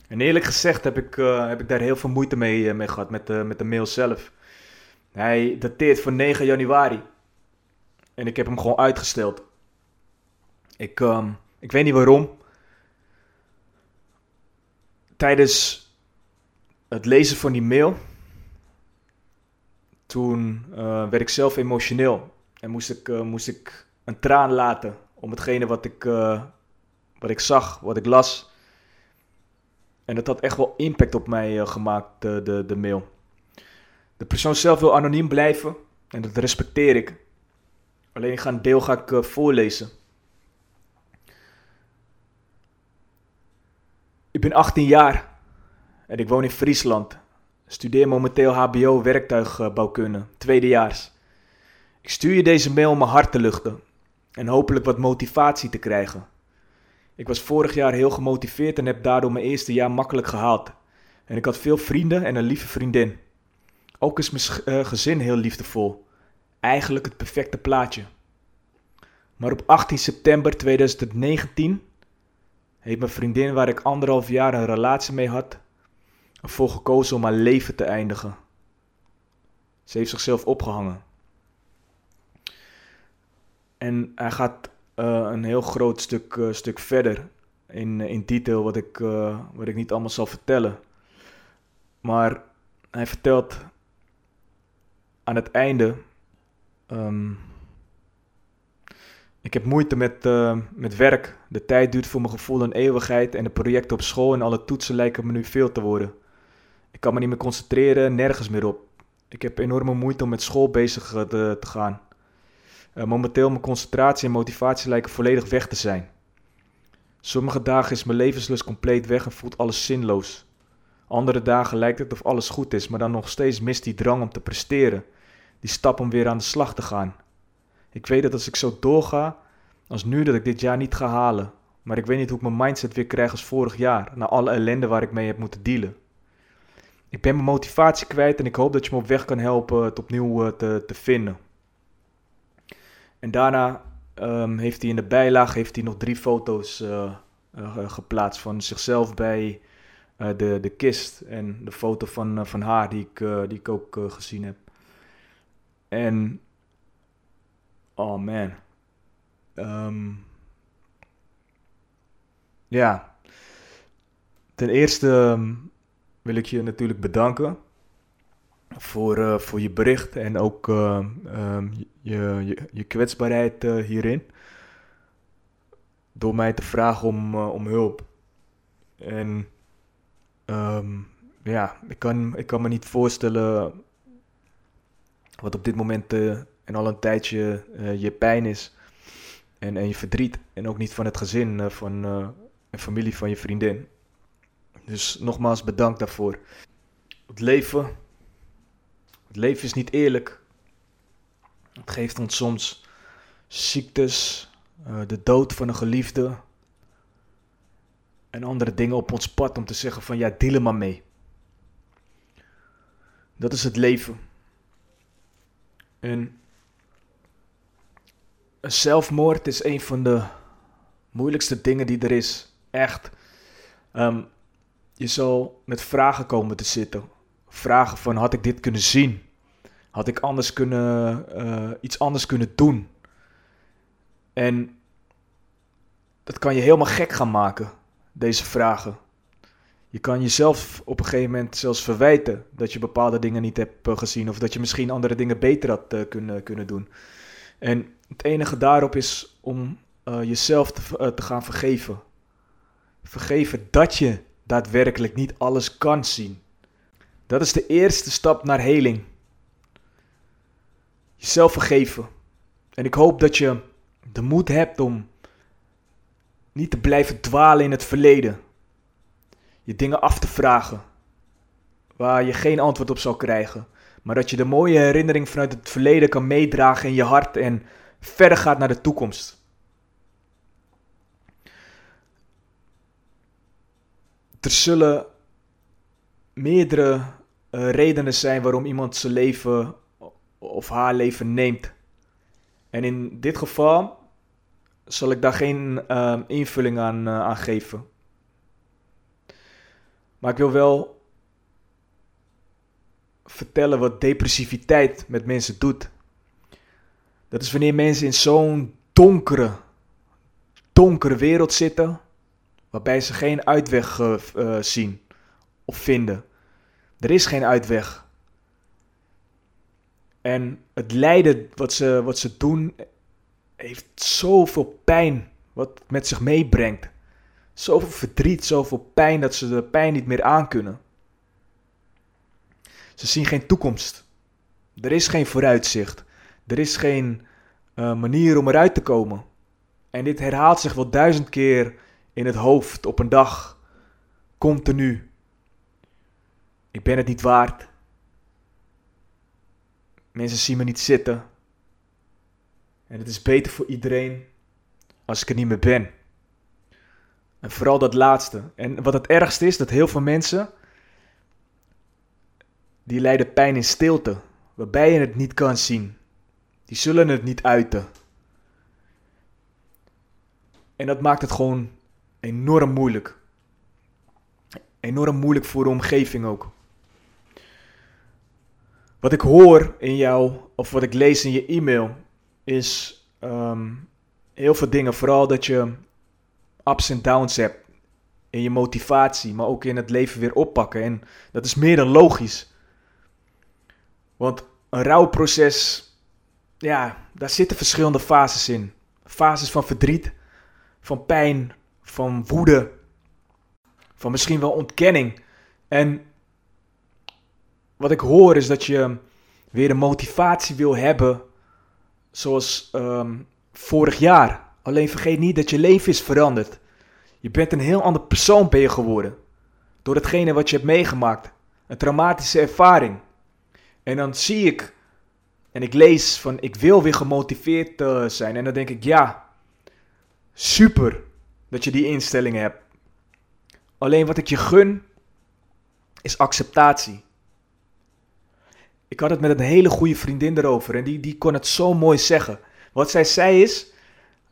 En 0.07 0.21
eerlijk 0.21 0.45
gezegd 0.45 0.83
heb 0.83 0.97
ik, 0.97 1.15
heb 1.49 1.59
ik 1.59 1.69
daar 1.69 1.79
heel 1.79 1.95
veel 1.95 2.09
moeite 2.09 2.35
mee, 2.35 2.73
mee 2.73 2.87
gehad 2.87 3.09
met, 3.09 3.27
de 3.27 3.33
met 3.33 3.57
de 3.57 3.63
mail 3.63 3.85
zelf. 3.85 4.31
Hij 5.11 5.55
dateert 5.59 6.01
van 6.01 6.15
9 6.15 6.45
januari. 6.45 7.01
En 8.13 8.27
ik 8.27 8.35
heb 8.35 8.45
hem 8.45 8.59
gewoon 8.59 8.77
uitgesteld. 8.77 9.43
Ik, 10.77 10.99
ehm, 10.99 11.29
ik 11.59 11.71
weet 11.71 11.83
niet 11.83 11.93
waarom 11.93 12.29
tijdens 15.17 15.85
het 16.87 17.05
lezen 17.05 17.37
van 17.37 17.51
die 17.51 17.61
mail, 17.61 17.97
toen 20.05 20.65
uh, 20.71 21.09
werd 21.09 21.21
ik 21.21 21.29
zelf 21.29 21.57
emotioneel. 21.57 22.33
En 22.59 22.69
moest 22.69 22.89
ik, 22.89 23.07
uh, 23.07 23.21
moest 23.21 23.47
ik 23.47 23.87
een 24.03 24.19
traan 24.19 24.51
laten 24.51 24.97
om 25.13 25.29
hetgene 25.29 25.65
wat 25.65 25.85
ik, 25.85 26.05
uh, 26.05 26.43
wat 27.19 27.29
ik 27.29 27.39
zag, 27.39 27.79
wat 27.79 27.97
ik 27.97 28.05
las. 28.05 28.53
En 30.05 30.15
dat 30.15 30.27
had 30.27 30.39
echt 30.39 30.57
wel 30.57 30.73
impact 30.77 31.15
op 31.15 31.27
mij 31.27 31.65
gemaakt, 31.65 32.21
de, 32.21 32.41
de, 32.43 32.65
de 32.65 32.75
mail. 32.75 33.13
De 34.17 34.25
persoon 34.25 34.55
zelf 34.55 34.79
wil 34.79 34.95
anoniem 34.95 35.27
blijven 35.27 35.75
en 36.07 36.21
dat 36.21 36.37
respecteer 36.37 36.95
ik. 36.95 37.15
Alleen 38.13 38.31
ik 38.31 38.43
een 38.43 38.61
deel 38.61 38.81
ga 38.81 39.03
ik 39.05 39.23
voorlezen. 39.25 39.89
Ik 44.35 44.41
ben 44.41 44.53
18 44.53 44.85
jaar 44.85 45.37
en 46.07 46.17
ik 46.17 46.29
woon 46.29 46.43
in 46.43 46.49
Friesland. 46.49 47.17
Studeer 47.67 48.07
momenteel 48.07 48.53
HBO 48.53 49.01
werktuigbouwkunde, 49.01 50.23
tweedejaars. 50.37 51.11
Ik 52.01 52.09
stuur 52.09 52.33
je 52.33 52.43
deze 52.43 52.73
mail 52.73 52.91
om 52.91 52.97
mijn 52.97 53.09
hart 53.09 53.31
te 53.31 53.39
luchten 53.39 53.79
en 54.31 54.47
hopelijk 54.47 54.85
wat 54.85 54.97
motivatie 54.97 55.69
te 55.69 55.77
krijgen. 55.77 56.27
Ik 57.15 57.27
was 57.27 57.41
vorig 57.41 57.73
jaar 57.73 57.93
heel 57.93 58.09
gemotiveerd 58.09 58.79
en 58.79 58.85
heb 58.85 59.03
daardoor 59.03 59.31
mijn 59.31 59.45
eerste 59.45 59.73
jaar 59.73 59.91
makkelijk 59.91 60.27
gehaald. 60.27 60.71
En 61.25 61.37
ik 61.37 61.45
had 61.45 61.57
veel 61.57 61.77
vrienden 61.77 62.23
en 62.23 62.35
een 62.35 62.43
lieve 62.43 62.67
vriendin. 62.67 63.17
Ook 63.99 64.19
is 64.19 64.29
mijn 64.29 64.77
uh, 64.79 64.85
gezin 64.85 65.19
heel 65.19 65.37
liefdevol. 65.37 66.05
Eigenlijk 66.59 67.05
het 67.05 67.17
perfecte 67.17 67.57
plaatje. 67.57 68.03
Maar 69.35 69.51
op 69.51 69.63
18 69.65 69.97
september 69.97 70.57
2019 70.57 71.81
heeft 72.85 72.99
mijn 72.99 73.11
vriendin, 73.11 73.53
waar 73.53 73.69
ik 73.69 73.79
anderhalf 73.79 74.29
jaar 74.29 74.53
een 74.53 74.65
relatie 74.65 75.13
mee 75.13 75.29
had, 75.29 75.57
ervoor 76.41 76.69
gekozen 76.69 77.15
om 77.15 77.23
haar 77.23 77.33
leven 77.33 77.75
te 77.75 77.83
eindigen. 77.83 78.35
Ze 79.83 79.97
heeft 79.97 80.09
zichzelf 80.09 80.45
opgehangen. 80.45 81.03
En 83.77 84.11
hij 84.15 84.31
gaat 84.31 84.69
uh, 84.95 85.05
een 85.31 85.43
heel 85.43 85.61
groot 85.61 86.01
stuk, 86.01 86.35
uh, 86.35 86.53
stuk 86.53 86.79
verder 86.79 87.27
in, 87.67 88.01
in 88.01 88.25
detail, 88.25 88.63
wat 88.63 88.75
ik, 88.75 88.97
wat 89.53 89.67
ik 89.67 89.75
niet 89.75 89.91
allemaal 89.91 90.09
zal 90.09 90.25
vertellen. 90.25 90.79
Maar 92.01 92.43
hij 92.91 93.05
vertelt 93.05 93.57
aan 95.23 95.35
het 95.35 95.51
einde. 95.51 95.95
Um, 96.87 97.39
ik 99.45 99.53
heb 99.53 99.65
moeite 99.65 99.95
met, 99.95 100.25
uh, 100.25 100.57
met 100.73 100.95
werk. 100.95 101.37
De 101.49 101.65
tijd 101.65 101.91
duurt 101.91 102.07
voor 102.07 102.21
mijn 102.21 102.33
gevoel 102.33 102.61
een 102.61 102.71
eeuwigheid 102.71 103.35
en 103.35 103.43
de 103.43 103.49
projecten 103.49 103.97
op 103.97 104.01
school 104.01 104.33
en 104.33 104.41
alle 104.41 104.65
toetsen 104.65 104.95
lijken 104.95 105.25
me 105.25 105.31
nu 105.31 105.43
veel 105.43 105.71
te 105.71 105.81
worden. 105.81 106.13
Ik 106.91 106.99
kan 106.99 107.13
me 107.13 107.19
niet 107.19 107.29
meer 107.29 107.37
concentreren, 107.37 108.15
nergens 108.15 108.49
meer 108.49 108.65
op. 108.65 108.79
Ik 109.27 109.41
heb 109.41 109.57
enorme 109.57 109.93
moeite 109.93 110.23
om 110.23 110.29
met 110.29 110.41
school 110.41 110.69
bezig 110.69 111.07
te, 111.29 111.57
te 111.59 111.67
gaan. 111.67 112.01
Uh, 112.95 113.03
momenteel 113.03 113.49
mijn 113.49 113.61
concentratie 113.61 114.27
en 114.27 114.33
motivatie 114.33 114.89
lijken 114.89 115.11
volledig 115.11 115.49
weg 115.49 115.67
te 115.67 115.75
zijn. 115.75 116.09
Sommige 117.19 117.61
dagen 117.61 117.91
is 117.91 118.03
mijn 118.03 118.17
levenslust 118.17 118.63
compleet 118.63 119.05
weg 119.05 119.25
en 119.25 119.31
voelt 119.31 119.57
alles 119.57 119.85
zinloos. 119.85 120.45
Andere 121.07 121.41
dagen 121.41 121.77
lijkt 121.77 121.99
het 121.99 122.13
of 122.13 122.23
alles 122.23 122.49
goed 122.49 122.73
is, 122.73 122.87
maar 122.87 122.99
dan 122.99 123.11
nog 123.11 123.29
steeds 123.29 123.61
mist 123.61 123.83
die 123.83 123.93
drang 123.93 124.21
om 124.21 124.29
te 124.29 124.39
presteren. 124.39 125.03
Die 125.59 125.69
stap 125.69 125.99
om 125.99 126.09
weer 126.09 126.27
aan 126.27 126.37
de 126.37 126.43
slag 126.43 126.73
te 126.73 126.81
gaan. 126.81 127.15
Ik 127.95 128.07
weet 128.07 128.23
dat 128.23 128.33
als 128.33 128.47
ik 128.47 128.55
zo 128.55 128.77
doorga, 128.79 129.37
als 129.87 130.05
nu, 130.05 130.23
dat 130.23 130.35
ik 130.35 130.43
dit 130.43 130.59
jaar 130.59 130.77
niet 130.77 130.95
ga 130.95 131.07
halen. 131.07 131.51
Maar 131.81 131.97
ik 131.97 132.05
weet 132.05 132.17
niet 132.17 132.29
hoe 132.29 132.37
ik 132.37 132.43
mijn 132.43 132.57
mindset 132.57 132.93
weer 132.93 133.05
krijg 133.05 133.31
als 133.31 133.43
vorig 133.43 133.75
jaar, 133.75 134.11
na 134.15 134.25
alle 134.25 134.51
ellende 134.51 134.87
waar 134.87 135.01
ik 135.01 135.11
mee 135.11 135.27
heb 135.27 135.37
moeten 135.37 135.63
dealen. 135.63 135.95
Ik 137.09 137.21
ben 137.21 137.33
mijn 137.33 137.45
motivatie 137.45 138.07
kwijt 138.07 138.39
en 138.39 138.45
ik 138.45 138.55
hoop 138.55 138.73
dat 138.73 138.85
je 138.85 138.91
me 138.91 138.97
op 138.97 139.07
weg 139.07 139.25
kan 139.25 139.37
helpen 139.37 139.83
het 139.83 139.99
opnieuw 139.99 140.45
uh, 140.45 140.51
te, 140.51 140.83
te 140.87 140.93
vinden. 140.93 141.37
En 143.19 143.31
daarna 143.31 143.81
um, 144.15 144.57
heeft 144.57 144.81
hij 144.81 144.89
in 144.89 144.95
de 144.95 145.03
bijlage 145.03 145.57
heeft 145.57 145.75
hij 145.75 145.83
nog 145.83 145.97
drie 145.97 146.15
foto's 146.15 146.81
uh, 146.81 147.11
uh, 147.57 147.89
geplaatst 147.89 148.41
van 148.41 148.61
zichzelf 148.61 149.13
bij 149.13 149.61
eh, 150.15 150.29
de, 150.37 150.57
de 150.61 150.69
kist 150.69 151.21
en 151.21 151.59
de 151.63 151.71
foto 151.71 152.05
van, 152.05 152.37
eh, 152.37 152.45
van 152.45 152.61
haar 152.61 152.89
die 152.89 153.07
ik, 153.11 153.19
eh, 153.19 153.41
die 153.47 153.57
ik 153.57 153.69
ook 153.69 153.97
eh, 153.97 154.11
gezien 154.11 154.43
heb. 154.43 154.55
En, 155.87 156.39
oh 157.95 158.17
man. 158.17 158.53
Ehm, 159.53 160.11
ja, 162.67 163.15
ten 164.55 164.69
eerste 164.69 165.09
ehm, 165.09 165.53
wil 166.21 166.35
ik 166.35 166.45
je 166.45 166.61
natuurlijk 166.63 166.99
bedanken 166.99 167.57
voor, 168.77 169.17
eh, 169.17 169.39
voor 169.39 169.61
je 169.61 169.69
bericht 169.69 170.15
en 170.15 170.37
ook 170.37 170.69
ehm, 170.69 171.67
je, 172.01 172.67
je, 172.71 172.83
kwetsbaarheid 172.83 173.63
eh, 173.63 173.75
hierin. 173.75 174.23
Door 176.11 176.35
mij 176.35 176.53
te 176.53 176.61
vragen 176.61 177.07
om, 177.07 177.33
eh, 177.33 177.49
om 177.49 177.67
hulp. 177.67 178.03
En 178.97 179.47
ja, 181.43 181.77
ik 181.87 181.99
kan, 181.99 182.37
ik 182.37 182.47
kan 182.47 182.61
me 182.61 182.67
niet 182.67 182.85
voorstellen 182.85 183.73
wat 185.41 185.55
op 185.55 185.63
dit 185.63 185.75
moment 185.75 186.13
en 186.65 186.75
al 186.75 186.87
een 186.87 186.99
tijdje 186.99 187.65
eh, 187.75 188.01
je 188.01 188.11
pijn 188.11 188.45
is. 188.45 188.73
En, 189.59 189.77
en 189.77 189.87
je 189.87 189.95
verdriet. 189.95 190.37
En 190.53 190.67
ook 190.67 190.77
niet 190.77 190.93
van 190.93 191.05
het 191.05 191.17
gezin 191.17 191.59
eh, 191.59 191.69
van, 191.69 192.05
eh, 192.05 192.27
en 192.69 192.79
familie 192.79 193.17
van 193.17 193.29
je 193.29 193.37
vriendin. 193.37 193.87
Dus 194.85 195.19
nogmaals 195.19 195.63
bedankt 195.63 195.99
daarvoor. 195.99 196.39
Het 197.27 197.39
leven. 197.39 197.97
Het 199.27 199.35
leven 199.35 199.63
is 199.63 199.73
niet 199.73 199.93
eerlijk. 199.93 200.39
Het 201.73 201.91
geeft 201.91 202.19
ons 202.19 202.35
soms 202.35 202.83
ziektes, 203.47 204.49
de 205.07 205.19
dood 205.23 205.53
van 205.53 205.67
een 205.67 205.75
geliefde. 205.75 206.35
En 208.29 208.43
andere 208.43 208.73
dingen 208.73 208.95
op 208.95 209.11
ons 209.11 209.29
pad 209.29 209.57
om 209.57 209.65
te 209.65 209.73
zeggen 209.73 210.01
van 210.01 210.17
ja, 210.17 210.35
deal 210.37 210.53
er 210.53 210.61
maar 210.61 210.75
mee. 210.75 211.03
Dat 213.35 213.53
is 213.53 213.63
het 213.63 213.75
leven. 213.75 214.19
En 215.99 216.39
zelfmoord 218.71 219.47
is 219.47 219.63
een 219.63 219.81
van 219.81 220.03
de 220.03 220.21
moeilijkste 221.11 221.61
dingen 221.61 221.87
die 221.87 221.99
er 221.99 222.11
is. 222.11 222.55
Echt. 222.69 223.09
Ehm, 223.91 224.21
je 224.93 225.07
zal 225.07 225.61
met 225.65 225.81
vragen 225.81 226.25
komen 226.25 226.55
te 226.55 226.63
zitten. 226.63 227.03
Vragen 227.47 227.97
van 227.97 228.15
had 228.15 228.33
ik 228.33 228.43
dit 228.43 228.59
kunnen 228.59 228.81
zien? 228.81 229.21
Had 229.91 230.07
ik 230.07 230.19
anders 230.19 230.53
kunnen, 230.53 231.25
eh, 231.35 231.71
iets 231.81 231.99
anders 231.99 232.25
kunnen 232.25 232.51
doen? 232.55 232.87
En 234.33 234.77
dat 236.23 236.39
kan 236.39 236.55
je 236.55 236.61
helemaal 236.61 236.85
gek 236.85 237.11
gaan 237.11 237.31
maken, 237.31 237.69
deze 238.11 238.43
vragen. 238.43 238.97
Je 239.89 239.99
kan 239.99 240.21
jezelf 240.21 240.81
op 240.85 240.99
een 240.99 241.05
gegeven 241.05 241.31
moment 241.31 241.57
zelfs 241.57 241.83
verwijten 241.83 242.45
dat 242.49 242.73
je 242.73 242.79
bepaalde 242.79 243.19
dingen 243.19 243.41
niet 243.41 243.57
hebt 243.57 243.87
eh, 243.87 243.97
gezien 243.97 244.29
of 244.29 244.39
dat 244.39 244.53
je 244.53 244.59
misschien 244.59 244.89
andere 244.89 245.15
dingen 245.15 245.39
beter 245.39 245.69
had 245.69 245.93
eh, 245.93 246.01
kunnen, 246.09 246.43
kunnen 246.43 246.67
doen. 246.67 246.87
En 247.59 247.94
het 248.07 248.23
enige 248.23 248.57
daarop 248.57 248.95
is 248.95 249.37
om 249.41 249.77
eh, 250.03 250.23
jezelf 250.23 250.71
te, 250.71 250.97
eh, 250.97 251.07
te 251.07 251.21
gaan 251.21 251.43
vergeven. 251.43 251.99
Vergeven 253.03 253.67
dat 253.71 253.95
je 253.95 254.19
daadwerkelijk 254.43 255.15
niet 255.15 255.33
alles 255.37 255.77
kan 255.77 256.05
zien. 256.05 256.41
Dat 257.27 257.41
is 257.41 257.53
de 257.53 257.65
eerste 257.65 258.11
stap 258.11 258.43
naar 258.43 258.59
heling. 258.59 259.03
Jezelf 261.15 261.51
vergeven. 261.51 262.07
En 262.73 262.85
ik 262.85 262.93
hoop 262.93 263.19
dat 263.19 263.37
je 263.37 263.59
de 264.11 264.21
moed 264.21 264.47
hebt 264.47 264.79
om 264.79 265.07
niet 266.51 266.71
te 266.71 266.79
blijven 266.79 267.21
dwalen 267.21 267.65
in 267.65 267.71
het 267.71 267.83
verleden. 267.83 268.39
Je 269.63 269.75
dingen 269.75 270.01
af 270.01 270.19
te 270.19 270.27
vragen 270.27 270.81
waar 271.95 272.23
je 272.23 272.33
geen 272.33 272.59
antwoord 272.59 272.89
op 272.89 272.97
zal 272.97 273.15
krijgen. 273.15 273.67
Maar 274.01 274.15
dat 274.15 274.29
je 274.29 274.35
de 274.35 274.45
mooie 274.45 274.79
herinnering 274.79 275.29
vanuit 275.29 275.51
het 275.51 275.69
verleden 275.69 276.09
kan 276.09 276.27
meedragen 276.27 276.89
in 276.89 276.95
je 276.95 277.03
hart 277.03 277.37
en 277.37 277.63
verder 278.05 278.37
gaat 278.37 278.57
naar 278.57 278.67
de 278.67 278.81
toekomst. 278.81 279.43
Er 284.39 284.51
zullen 284.51 285.05
meerdere 286.33 287.01
eh, 287.49 287.69
redenen 287.69 288.13
zijn 288.13 288.41
waarom 288.41 288.65
iemand 288.65 288.95
zijn 288.95 289.13
leven 289.13 289.75
of 290.37 290.69
haar 290.69 290.93
leven 290.93 291.33
neemt. 291.33 291.73
En 292.69 292.83
in 292.83 293.19
dit 293.19 293.37
geval 293.37 293.99
zal 294.85 295.11
ik 295.11 295.21
daar 295.21 295.33
geen 295.33 295.87
eh, 295.87 296.19
invulling 296.27 296.79
aan, 296.79 297.07
eh, 297.07 297.19
aan 297.19 297.37
geven. 297.37 297.87
Maar 300.19 300.31
ik 300.31 300.37
wil 300.37 300.51
wel 300.51 301.01
vertellen 303.25 303.79
wat 303.79 304.01
depressiviteit 304.01 305.05
met 305.07 305.25
mensen 305.25 305.59
doet. 305.59 305.89
Dat 307.29 307.41
is 307.41 307.51
wanneer 307.51 307.75
mensen 307.75 308.05
in 308.05 308.13
zo'n 308.13 308.75
donkere, 308.93 309.51
donkere 310.73 311.15
wereld 311.15 311.53
zitten, 311.53 311.99
waarbij 312.69 313.01
ze 313.01 313.13
geen 313.13 313.45
uitweg 313.45 313.99
eh, 313.99 314.15
eh, 314.35 314.63
zien 314.63 315.01
of 315.65 315.77
vinden. 315.77 316.25
Er 316.99 317.11
is 317.11 317.25
geen 317.25 317.43
uitweg. 317.43 318.05
En 320.21 320.63
het 320.73 320.91
lijden 320.91 321.49
wat 321.55 321.73
ze, 321.73 322.03
wat 322.03 322.17
ze 322.17 322.37
doen, 322.37 322.75
heeft 323.55 323.85
zoveel 323.95 324.81
pijn 324.83 325.31
wat 325.53 325.81
met 325.87 326.07
zich 326.07 326.19
meebrengt. 326.19 326.89
Zoveel 327.53 327.89
verdriet, 327.89 328.45
zoveel 328.45 328.91
pijn 328.93 329.21
dat 329.21 329.35
ze 329.35 329.49
de 329.49 329.63
pijn 329.63 329.93
niet 329.93 330.05
meer 330.05 330.23
aankunnen. 330.23 330.79
Ze 332.95 333.07
zien 333.07 333.25
geen 333.25 333.47
toekomst. 333.47 334.05
Er 334.81 334.91
is 334.91 335.07
geen 335.07 335.25
vooruitzicht. 335.25 336.04
Er 336.47 336.59
is 336.59 336.77
geen 336.77 337.21
eh, 337.73 337.95
manier 337.95 338.37
om 338.37 338.47
eruit 338.47 338.73
te 338.73 338.81
komen. 338.81 339.23
En 339.89 340.03
dit 340.03 340.19
herhaalt 340.19 340.59
zich 340.59 340.73
wel 340.73 340.89
duizend 340.89 341.29
keer 341.29 341.75
in 342.13 342.25
het 342.25 342.35
hoofd 342.35 342.85
op 342.85 342.99
een 342.99 343.09
dag. 343.09 343.59
Continu. 344.37 345.09
Ik 346.71 346.83
ben 346.83 346.97
het 346.97 347.07
niet 347.07 347.21
waard. 347.21 347.67
Mensen 350.11 350.37
zien 350.37 350.57
me 350.57 350.63
niet 350.63 350.79
zitten. 350.79 351.23
En 352.87 352.99
het 352.99 353.07
is 353.07 353.21
beter 353.21 353.51
voor 353.51 353.65
iedereen 353.65 354.25
als 355.05 355.21
ik 355.21 355.29
er 355.29 355.35
niet 355.35 355.47
meer 355.47 355.59
ben. 355.59 355.89
En 357.39 357.51
vooral 357.51 357.79
dat 357.79 357.93
laatste. 357.93 358.43
En 358.55 358.83
wat 358.83 358.93
het 358.93 359.07
ergste 359.07 359.45
is, 359.47 359.57
dat 359.57 359.69
heel 359.69 359.87
veel 359.87 360.01
mensen. 360.01 360.49
die 362.83 362.99
lijden 362.99 363.33
pijn 363.33 363.55
in 363.55 363.63
stilte. 363.63 364.17
waarbij 364.53 364.93
je 364.93 364.99
het 364.99 365.15
niet 365.15 365.33
kan 365.33 365.57
zien. 365.57 365.97
Die 366.65 366.77
zullen 366.77 367.07
het 367.07 367.23
niet 367.23 367.43
uiten. 367.43 367.87
En 370.75 370.85
dat 370.87 371.01
maakt 371.01 371.21
het 371.21 371.31
gewoon 371.31 371.69
enorm 372.19 372.71
moeilijk. 372.73 373.17
Enorm 374.79 375.15
moeilijk 375.15 375.45
voor 375.45 375.63
de 375.63 375.69
omgeving 375.69 376.25
ook. 376.25 376.51
Wat 378.99 379.13
ik 379.13 379.21
hoor 379.21 379.75
in 379.79 379.95
jou, 379.95 380.33
of 380.55 380.71
wat 380.71 380.83
ik 380.83 380.93
lees 380.93 381.25
in 381.25 381.31
je 381.31 381.45
e-mail, 381.45 381.95
is 382.43 382.99
ehm, 383.19 383.73
heel 384.33 384.55
veel 384.55 384.69
dingen. 384.69 384.93
Vooral 384.93 385.27
dat 385.27 385.45
je 385.45 385.73
ups 386.63 386.89
en 386.89 387.01
downs 387.01 387.35
hebt 387.35 387.65
in 388.29 388.41
je 388.41 388.49
motivatie, 388.49 389.33
maar 389.33 389.47
ook 389.47 389.63
in 389.63 389.75
het 389.75 389.89
leven 389.89 390.19
weer 390.19 390.33
oppakken. 390.33 390.83
En 390.83 391.01
dat 391.31 391.45
is 391.45 391.55
meer 391.55 391.75
dan 391.75 391.87
logisch. 391.87 392.53
Want 394.17 394.43
een 394.69 394.83
rouwproces, 394.83 395.84
ja, 396.65 396.97
daar 397.13 397.29
zitten 397.29 397.57
verschillende 397.57 397.99
fases 397.99 398.49
in. 398.49 398.73
Fases 399.05 399.51
van 399.51 399.63
verdriet, 399.63 400.13
van 400.81 401.05
pijn, 401.05 401.53
van 401.81 402.25
woede, 402.27 402.71
van 403.95 404.11
misschien 404.11 404.39
wel 404.39 404.51
ontkenning. 404.51 405.21
En 405.67 406.05
wat 407.77 407.91
ik 407.91 407.99
hoor 407.99 408.35
is 408.35 408.47
dat 408.47 408.65
je 408.65 408.97
weer 409.51 409.69
een 409.69 409.77
motivatie 409.77 410.55
wil 410.55 410.75
hebben 410.75 411.21
zoals 412.11 412.69
ehm, 412.71 413.15
vorig 413.51 413.97
jaar. 413.97 414.43
Alleen 414.61 414.89
vergeet 414.89 415.19
niet 415.19 415.35
dat 415.35 415.49
je 415.49 415.59
leven 415.59 415.91
is 415.91 416.01
veranderd. 416.01 416.59
Je 417.19 417.31
bent 417.31 417.53
een 417.53 417.59
heel 417.59 417.81
ander 417.81 418.01
persoon 418.01 418.49
ben 418.49 418.59
je 418.59 418.69
geworden. 418.69 419.15
Door 419.81 419.95
hetgene 419.95 420.33
wat 420.33 420.49
je 420.49 420.55
hebt 420.55 420.67
meegemaakt. 420.67 421.31
Een 421.67 421.77
traumatische 421.77 422.39
ervaring. 422.39 422.99
En 423.83 423.97
dan 423.97 424.15
zie 424.15 424.45
ik 424.45 424.74
en 425.55 425.61
ik 425.61 425.73
lees 425.73 426.17
van 426.17 426.37
ik 426.39 426.55
wil 426.55 426.83
weer 426.83 426.93
gemotiveerd 426.93 427.81
eh, 427.81 428.07
zijn. 428.07 428.35
En 428.35 428.43
dan 428.43 428.53
denk 428.53 428.69
ik 428.69 428.83
ja, 428.83 429.29
super 430.33 431.01
dat 431.49 431.63
je 431.63 431.71
die 431.71 431.85
instelling 431.85 432.35
hebt. 432.35 432.61
Alleen 433.77 434.05
wat 434.05 434.17
ik 434.17 434.27
je 434.27 434.37
gun 434.37 434.83
is 436.01 436.17
acceptatie. 436.17 437.03
Ik 438.87 438.99
had 438.99 439.09
het 439.09 439.19
met 439.19 439.39
een 439.39 439.45
hele 439.45 439.69
goede 439.69 439.95
vriendin 439.95 440.37
erover 440.37 440.75
en 440.75 440.83
die, 440.83 440.99
die 440.99 441.17
kon 441.17 441.33
het 441.33 441.47
zo 441.47 441.73
mooi 441.73 441.97
zeggen. 441.97 442.39
Wat 442.73 442.91
zij 442.91 443.03
zei 443.03 443.41
is 443.41 443.67